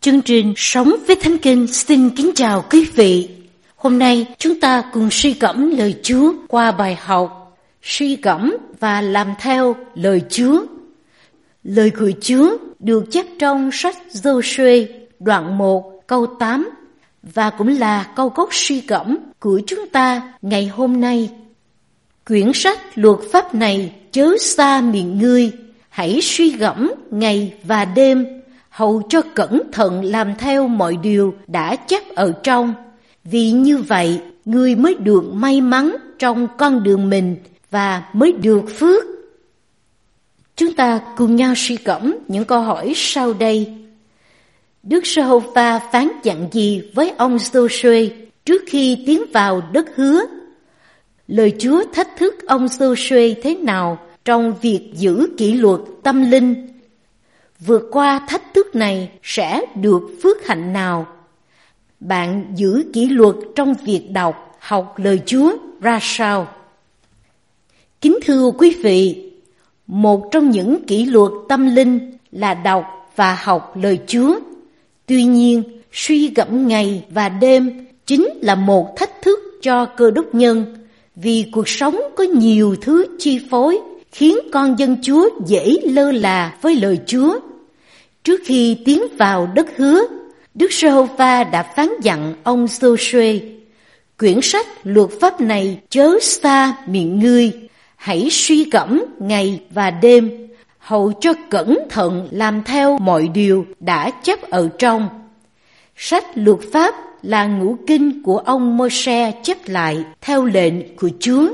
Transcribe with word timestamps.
Chương 0.00 0.22
trình 0.22 0.54
Sống 0.56 0.96
với 1.06 1.16
Thánh 1.16 1.38
Kinh 1.38 1.66
xin 1.66 2.10
kính 2.10 2.30
chào 2.34 2.64
quý 2.70 2.86
vị. 2.94 3.28
Hôm 3.76 3.98
nay 3.98 4.26
chúng 4.38 4.60
ta 4.60 4.82
cùng 4.92 5.08
suy 5.10 5.34
gẫm 5.40 5.70
lời 5.76 5.94
Chúa 6.02 6.32
qua 6.48 6.72
bài 6.72 6.98
học 7.00 7.56
Suy 7.82 8.16
gẫm 8.16 8.56
và 8.80 9.00
làm 9.00 9.34
theo 9.40 9.76
lời 9.94 10.22
Chúa. 10.30 10.62
Lời 11.64 11.90
của 11.90 12.10
Chúa 12.20 12.56
được 12.78 13.04
chép 13.10 13.26
trong 13.38 13.70
sách 13.72 13.96
Joshua 14.12 14.86
đoạn 15.18 15.58
1 15.58 16.06
câu 16.06 16.26
8 16.26 16.70
và 17.22 17.50
cũng 17.50 17.78
là 17.78 18.06
câu 18.16 18.28
gốc 18.28 18.48
suy 18.52 18.80
gẫm 18.80 19.18
của 19.40 19.60
chúng 19.66 19.88
ta 19.88 20.32
ngày 20.42 20.66
hôm 20.66 21.00
nay. 21.00 21.30
Quyển 22.26 22.50
sách 22.54 22.78
luật 22.94 23.18
pháp 23.32 23.54
này 23.54 23.92
chớ 24.12 24.36
xa 24.40 24.80
miệng 24.80 25.18
ngươi, 25.18 25.50
hãy 25.88 26.20
suy 26.22 26.50
gẫm 26.50 26.92
ngày 27.10 27.54
và 27.64 27.84
đêm, 27.84 28.39
hầu 28.70 29.02
cho 29.08 29.22
cẩn 29.34 29.62
thận 29.72 30.04
làm 30.04 30.34
theo 30.38 30.68
mọi 30.68 30.96
điều 31.02 31.34
đã 31.46 31.76
chép 31.76 32.14
ở 32.14 32.32
trong. 32.42 32.74
Vì 33.24 33.50
như 33.50 33.78
vậy, 33.78 34.20
người 34.44 34.74
mới 34.76 34.94
được 34.94 35.24
may 35.32 35.60
mắn 35.60 35.96
trong 36.18 36.48
con 36.58 36.82
đường 36.82 37.10
mình 37.10 37.36
và 37.70 38.02
mới 38.12 38.32
được 38.32 38.62
phước. 38.78 39.04
Chúng 40.56 40.72
ta 40.72 41.00
cùng 41.16 41.36
nhau 41.36 41.54
suy 41.56 41.76
cẩm 41.76 42.16
những 42.28 42.44
câu 42.44 42.60
hỏi 42.60 42.92
sau 42.96 43.32
đây. 43.32 43.74
Đức 44.82 45.06
Giê-hô-va 45.06 45.78
phán 45.92 46.08
dặn 46.22 46.48
gì 46.52 46.82
với 46.94 47.12
ông 47.18 47.36
Joshua 47.36 48.08
trước 48.44 48.62
khi 48.66 49.02
tiến 49.06 49.22
vào 49.32 49.62
đất 49.72 49.86
hứa? 49.96 50.20
Lời 51.28 51.52
Chúa 51.58 51.84
thách 51.92 52.08
thức 52.18 52.34
ông 52.46 52.66
Joshua 52.66 53.34
thế 53.42 53.54
nào 53.54 53.98
trong 54.24 54.54
việc 54.62 54.90
giữ 54.94 55.28
kỷ 55.36 55.52
luật 55.52 55.80
tâm 56.02 56.30
linh? 56.30 56.69
Vượt 57.66 57.88
qua 57.90 58.18
thách 58.28 58.54
thức 58.54 58.74
này 58.74 59.10
sẽ 59.22 59.60
được 59.74 60.02
phước 60.22 60.46
hạnh 60.46 60.72
nào? 60.72 61.06
Bạn 62.00 62.52
giữ 62.54 62.84
kỷ 62.92 63.06
luật 63.06 63.34
trong 63.56 63.74
việc 63.84 64.10
đọc, 64.12 64.56
học 64.60 64.94
lời 64.96 65.20
Chúa 65.26 65.52
ra 65.80 65.98
sao? 66.02 66.48
Kính 68.00 68.18
thưa 68.24 68.50
quý 68.58 68.76
vị, 68.82 69.30
một 69.86 70.28
trong 70.30 70.50
những 70.50 70.84
kỷ 70.86 71.04
luật 71.04 71.32
tâm 71.48 71.74
linh 71.74 72.18
là 72.32 72.54
đọc 72.54 72.84
và 73.16 73.38
học 73.42 73.76
lời 73.76 73.98
Chúa. 74.06 74.38
Tuy 75.06 75.24
nhiên, 75.24 75.62
suy 75.92 76.28
gẫm 76.28 76.68
ngày 76.68 77.04
và 77.10 77.28
đêm 77.28 77.86
chính 78.06 78.28
là 78.42 78.54
một 78.54 78.96
thách 78.96 79.22
thức 79.22 79.38
cho 79.62 79.86
cơ 79.86 80.10
đốc 80.10 80.34
nhân 80.34 80.76
vì 81.16 81.46
cuộc 81.52 81.68
sống 81.68 82.00
có 82.16 82.24
nhiều 82.24 82.76
thứ 82.80 83.06
chi 83.18 83.40
phối 83.50 83.80
khiến 84.12 84.36
con 84.52 84.78
dân 84.78 84.96
Chúa 85.02 85.28
dễ 85.46 85.76
lơ 85.82 86.12
là 86.12 86.56
với 86.62 86.76
lời 86.76 86.98
Chúa. 87.06 87.38
Trước 88.24 88.40
khi 88.44 88.76
tiến 88.84 89.02
vào 89.18 89.50
đất 89.54 89.66
hứa, 89.76 90.00
Đức 90.54 90.72
Giê-hô-va 90.72 91.44
đã 91.44 91.62
phán 91.62 91.88
dặn 92.02 92.34
ông 92.42 92.66
Giô-suê, 92.66 93.40
quyển 94.18 94.40
sách 94.42 94.66
luật 94.84 95.08
pháp 95.20 95.40
này 95.40 95.80
chớ 95.88 96.18
xa 96.22 96.76
miệng 96.86 97.18
ngươi, 97.18 97.52
hãy 97.96 98.28
suy 98.30 98.64
gẫm 98.64 99.04
ngày 99.18 99.60
và 99.70 99.90
đêm, 99.90 100.48
hầu 100.78 101.12
cho 101.20 101.32
cẩn 101.50 101.78
thận 101.90 102.28
làm 102.30 102.62
theo 102.64 102.98
mọi 102.98 103.28
điều 103.28 103.66
đã 103.80 104.10
chép 104.10 104.50
ở 104.50 104.68
trong. 104.78 105.08
Sách 105.96 106.24
luật 106.34 106.58
pháp 106.72 106.94
là 107.22 107.46
ngũ 107.46 107.76
kinh 107.86 108.22
của 108.22 108.38
ông 108.38 108.76
Môi-se 108.76 109.32
chép 109.42 109.68
lại 109.68 110.04
theo 110.20 110.44
lệnh 110.44 110.96
của 110.96 111.10
Chúa, 111.20 111.48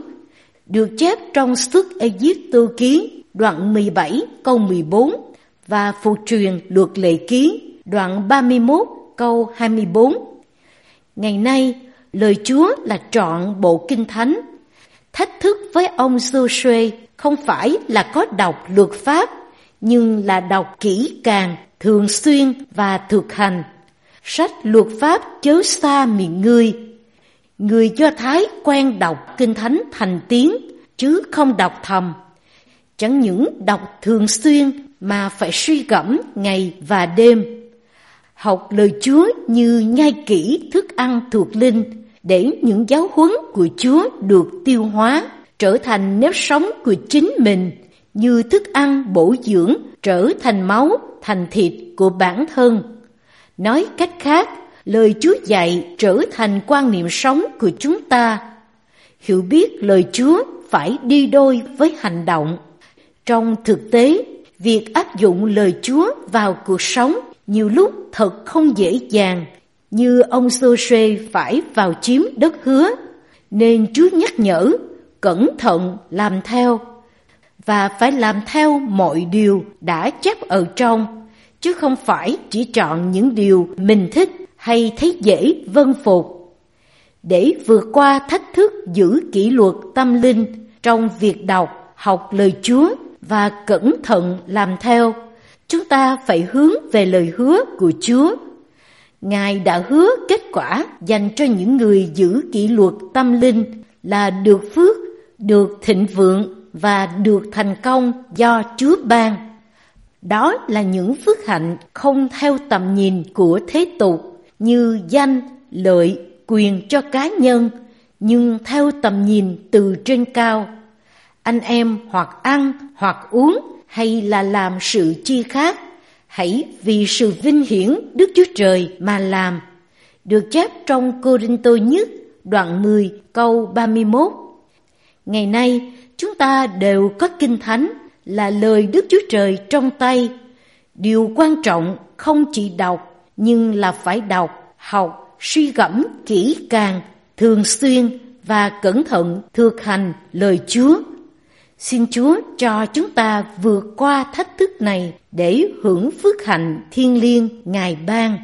được 0.66 0.90
chép 0.98 1.18
trong 1.34 1.56
Sức 1.56 1.98
Ê-díp-tô 1.98 2.66
ký 2.76 3.22
đoạn 3.34 3.74
17 3.74 4.20
câu 4.42 4.58
14 4.58 5.25
và 5.66 5.92
phụ 6.02 6.16
truyền 6.26 6.60
luật 6.68 6.98
lệ 6.98 7.16
ký 7.28 7.62
đoạn 7.84 8.28
31 8.28 8.88
câu 9.16 9.52
24. 9.56 10.14
Ngày 11.16 11.38
nay, 11.38 11.74
lời 12.12 12.36
Chúa 12.44 12.74
là 12.84 13.00
trọn 13.10 13.60
bộ 13.60 13.86
kinh 13.88 14.04
thánh. 14.04 14.40
Thách 15.12 15.30
thức 15.40 15.56
với 15.74 15.86
ông 15.86 16.16
Joshua 16.16 16.90
không 17.16 17.36
phải 17.36 17.76
là 17.88 18.10
có 18.14 18.26
đọc 18.36 18.66
luật 18.74 18.90
pháp, 18.92 19.30
nhưng 19.80 20.24
là 20.26 20.40
đọc 20.40 20.76
kỹ 20.80 21.20
càng, 21.24 21.56
thường 21.80 22.08
xuyên 22.08 22.52
và 22.70 22.98
thực 22.98 23.32
hành. 23.32 23.62
Sách 24.24 24.50
luật 24.62 24.86
pháp 25.00 25.22
chớ 25.42 25.62
xa 25.62 26.06
miệng 26.06 26.40
ngươi. 26.40 26.74
Người 27.58 27.90
Do 27.96 28.10
Thái 28.16 28.44
quen 28.64 28.98
đọc 28.98 29.34
kinh 29.36 29.54
thánh 29.54 29.82
thành 29.92 30.20
tiếng, 30.28 30.56
chứ 30.96 31.22
không 31.32 31.56
đọc 31.56 31.80
thầm. 31.82 32.14
Chẳng 32.96 33.20
những 33.20 33.66
đọc 33.66 33.98
thường 34.02 34.28
xuyên 34.28 34.85
mà 35.00 35.28
phải 35.28 35.50
suy 35.52 35.82
gẫm 35.82 36.20
ngày 36.34 36.74
và 36.88 37.06
đêm. 37.06 37.44
Học 38.34 38.68
lời 38.72 38.92
Chúa 39.00 39.26
như 39.48 39.78
nhai 39.78 40.12
kỹ 40.26 40.70
thức 40.72 40.96
ăn 40.96 41.20
thuộc 41.30 41.56
linh 41.56 41.84
để 42.22 42.50
những 42.62 42.88
giáo 42.88 43.10
huấn 43.12 43.30
của 43.52 43.68
Chúa 43.76 44.08
được 44.20 44.48
tiêu 44.64 44.84
hóa, 44.84 45.30
trở 45.58 45.78
thành 45.78 46.20
nếp 46.20 46.32
sống 46.34 46.70
của 46.84 46.94
chính 47.08 47.30
mình 47.38 47.70
như 48.14 48.42
thức 48.42 48.72
ăn 48.72 49.12
bổ 49.12 49.34
dưỡng 49.42 49.74
trở 50.02 50.28
thành 50.42 50.62
máu, 50.62 50.98
thành 51.22 51.46
thịt 51.50 51.72
của 51.96 52.10
bản 52.10 52.44
thân. 52.54 52.82
Nói 53.56 53.86
cách 53.98 54.10
khác, 54.18 54.48
lời 54.84 55.14
Chúa 55.20 55.34
dạy 55.44 55.86
trở 55.98 56.18
thành 56.32 56.60
quan 56.66 56.90
niệm 56.90 57.06
sống 57.10 57.44
của 57.58 57.70
chúng 57.78 58.00
ta. 58.00 58.38
Hiểu 59.20 59.42
biết 59.42 59.84
lời 59.84 60.04
Chúa 60.12 60.42
phải 60.70 60.98
đi 61.02 61.26
đôi 61.26 61.62
với 61.78 61.96
hành 61.98 62.24
động. 62.24 62.58
Trong 63.26 63.56
thực 63.64 63.90
tế, 63.90 64.24
việc 64.58 64.94
áp 64.94 65.16
dụng 65.16 65.44
lời 65.44 65.74
Chúa 65.82 66.14
vào 66.32 66.56
cuộc 66.66 66.82
sống 66.82 67.18
nhiều 67.46 67.68
lúc 67.68 67.92
thật 68.12 68.46
không 68.46 68.78
dễ 68.78 68.98
dàng, 69.10 69.44
như 69.90 70.20
ông 70.20 70.48
Sô-sê 70.48 71.18
phải 71.32 71.62
vào 71.74 71.92
chiếm 72.00 72.22
đất 72.36 72.64
hứa, 72.64 72.88
nên 73.50 73.92
Chúa 73.92 74.08
nhắc 74.12 74.40
nhở, 74.40 74.72
cẩn 75.20 75.48
thận 75.58 75.96
làm 76.10 76.40
theo, 76.44 76.80
và 77.66 77.88
phải 77.88 78.12
làm 78.12 78.40
theo 78.46 78.78
mọi 78.78 79.26
điều 79.32 79.64
đã 79.80 80.10
chép 80.10 80.48
ở 80.48 80.66
trong, 80.76 81.26
chứ 81.60 81.72
không 81.72 81.96
phải 81.96 82.36
chỉ 82.50 82.64
chọn 82.64 83.10
những 83.10 83.34
điều 83.34 83.68
mình 83.76 84.08
thích 84.12 84.30
hay 84.56 84.92
thấy 84.96 85.18
dễ 85.20 85.54
vân 85.66 85.94
phục. 86.04 86.32
Để 87.22 87.52
vượt 87.66 87.84
qua 87.92 88.18
thách 88.18 88.42
thức 88.54 88.72
giữ 88.94 89.20
kỷ 89.32 89.50
luật 89.50 89.74
tâm 89.94 90.22
linh 90.22 90.46
trong 90.82 91.08
việc 91.20 91.44
đọc, 91.44 91.92
học 91.94 92.28
lời 92.32 92.52
Chúa 92.62 92.88
và 93.28 93.48
cẩn 93.66 93.94
thận 94.02 94.38
làm 94.46 94.76
theo, 94.80 95.14
chúng 95.68 95.84
ta 95.84 96.16
phải 96.26 96.48
hướng 96.52 96.90
về 96.92 97.06
lời 97.06 97.32
hứa 97.36 97.60
của 97.78 97.92
Chúa. 98.00 98.36
Ngài 99.20 99.58
đã 99.58 99.84
hứa 99.88 100.08
kết 100.28 100.40
quả 100.52 100.84
dành 101.00 101.28
cho 101.36 101.44
những 101.44 101.76
người 101.76 102.10
giữ 102.14 102.40
kỷ 102.52 102.68
luật 102.68 102.94
tâm 103.14 103.40
linh 103.40 103.64
là 104.02 104.30
được 104.30 104.74
phước, 104.74 104.96
được 105.38 105.78
thịnh 105.82 106.06
vượng 106.06 106.54
và 106.72 107.06
được 107.06 107.42
thành 107.52 107.76
công 107.82 108.12
do 108.36 108.62
Chúa 108.76 108.96
ban. 109.04 109.36
Đó 110.22 110.54
là 110.68 110.82
những 110.82 111.14
phước 111.14 111.46
hạnh 111.46 111.76
không 111.92 112.28
theo 112.40 112.58
tầm 112.68 112.94
nhìn 112.94 113.22
của 113.34 113.60
thế 113.66 113.86
tục 113.98 114.44
như 114.58 115.00
danh, 115.08 115.40
lợi, 115.70 116.18
quyền 116.46 116.88
cho 116.88 117.00
cá 117.00 117.28
nhân, 117.28 117.70
nhưng 118.20 118.58
theo 118.64 118.90
tầm 119.02 119.26
nhìn 119.26 119.56
từ 119.70 119.96
trên 120.04 120.24
cao. 120.24 120.68
Anh 121.46 121.60
em 121.60 121.98
hoặc 122.08 122.28
ăn 122.42 122.72
hoặc 122.94 123.16
uống 123.30 123.58
hay 123.86 124.22
là 124.22 124.42
làm 124.42 124.72
sự 124.80 125.14
chi 125.24 125.42
khác, 125.42 125.78
hãy 126.26 126.68
vì 126.82 127.06
sự 127.06 127.32
vinh 127.42 127.64
hiển 127.64 127.98
Đức 128.14 128.30
Chúa 128.34 128.44
Trời 128.54 128.96
mà 128.98 129.18
làm. 129.18 129.60
Được 130.24 130.48
chép 130.50 130.70
trong 130.86 131.22
Cô 131.22 131.38
Rinh 131.38 131.58
Tô 131.58 131.76
nhất 131.76 132.08
đoạn 132.44 132.82
10 132.82 133.12
câu 133.32 133.66
31. 133.66 134.32
Ngày 135.26 135.46
nay, 135.46 135.92
chúng 136.16 136.34
ta 136.34 136.66
đều 136.66 137.12
có 137.18 137.28
kinh 137.28 137.58
thánh 137.58 137.92
là 138.24 138.50
lời 138.50 138.86
Đức 138.86 139.06
Chúa 139.08 139.22
Trời 139.28 139.58
trong 139.70 139.90
tay. 139.98 140.30
Điều 140.94 141.32
quan 141.36 141.62
trọng 141.62 141.96
không 142.16 142.44
chỉ 142.52 142.68
đọc, 142.68 143.28
nhưng 143.36 143.74
là 143.74 143.92
phải 143.92 144.20
đọc, 144.20 144.74
học, 144.76 145.36
suy 145.40 145.72
gẫm 145.72 146.06
kỹ 146.26 146.66
càng, 146.70 147.00
thường 147.36 147.64
xuyên 147.64 148.18
và 148.42 148.68
cẩn 148.82 149.04
thận 149.04 149.42
thực 149.52 149.84
hành 149.84 150.12
lời 150.32 150.60
Chúa. 150.66 150.96
Xin 151.78 152.06
Chúa 152.10 152.40
cho 152.58 152.86
chúng 152.86 153.10
ta 153.10 153.44
vượt 153.62 153.84
qua 153.96 154.24
thách 154.32 154.58
thức 154.58 154.70
này 154.80 155.14
để 155.32 155.68
hưởng 155.82 156.10
phước 156.10 156.44
hạnh 156.44 156.82
thiên 156.90 157.20
liêng 157.20 157.48
Ngài 157.64 157.96
ban. 158.06 158.38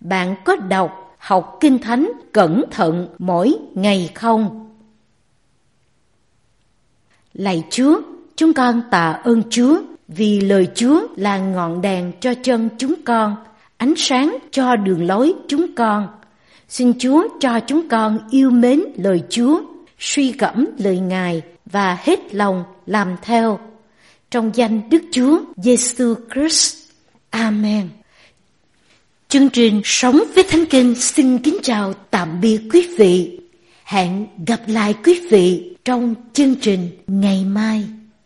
Bạn 0.00 0.34
có 0.44 0.56
đọc, 0.56 1.16
học 1.18 1.58
kinh 1.60 1.78
thánh 1.78 2.12
cẩn 2.32 2.64
thận 2.70 3.08
mỗi 3.18 3.54
ngày 3.74 4.10
không? 4.14 4.70
Lạy 7.32 7.64
Chúa, 7.70 8.00
chúng 8.36 8.52
con 8.52 8.82
tạ 8.90 9.10
ơn 9.24 9.42
Chúa 9.50 9.80
vì 10.08 10.40
lời 10.40 10.68
Chúa 10.74 11.06
là 11.16 11.38
ngọn 11.38 11.80
đèn 11.80 12.12
cho 12.20 12.34
chân 12.34 12.68
chúng 12.78 12.94
con, 13.04 13.36
ánh 13.76 13.94
sáng 13.96 14.38
cho 14.50 14.76
đường 14.76 15.06
lối 15.06 15.34
chúng 15.48 15.66
con. 15.76 16.08
Xin 16.68 16.92
Chúa 16.98 17.28
cho 17.40 17.60
chúng 17.60 17.88
con 17.88 18.18
yêu 18.30 18.50
mến 18.50 18.80
lời 18.96 19.22
Chúa, 19.28 19.60
suy 19.98 20.32
gẫm 20.32 20.66
lời 20.78 20.98
Ngài 20.98 21.42
và 21.66 21.98
hết 22.02 22.34
lòng 22.34 22.64
làm 22.86 23.16
theo. 23.22 23.58
Trong 24.30 24.50
danh 24.54 24.90
Đức 24.90 25.02
Chúa 25.12 25.40
Giêsu 25.56 26.14
Christ. 26.34 26.76
Amen. 27.30 27.88
Chương 29.28 29.48
trình 29.48 29.80
Sống 29.84 30.20
với 30.34 30.44
Thánh 30.48 30.66
Kinh 30.66 30.94
xin 30.94 31.38
kính 31.38 31.56
chào 31.62 31.92
tạm 32.10 32.40
biệt 32.40 32.60
quý 32.72 32.88
vị. 32.98 33.40
Hẹn 33.84 34.26
gặp 34.46 34.60
lại 34.66 34.94
quý 35.04 35.20
vị 35.30 35.76
trong 35.84 36.14
chương 36.32 36.54
trình 36.54 36.90
ngày 37.06 37.44
mai. 37.44 37.84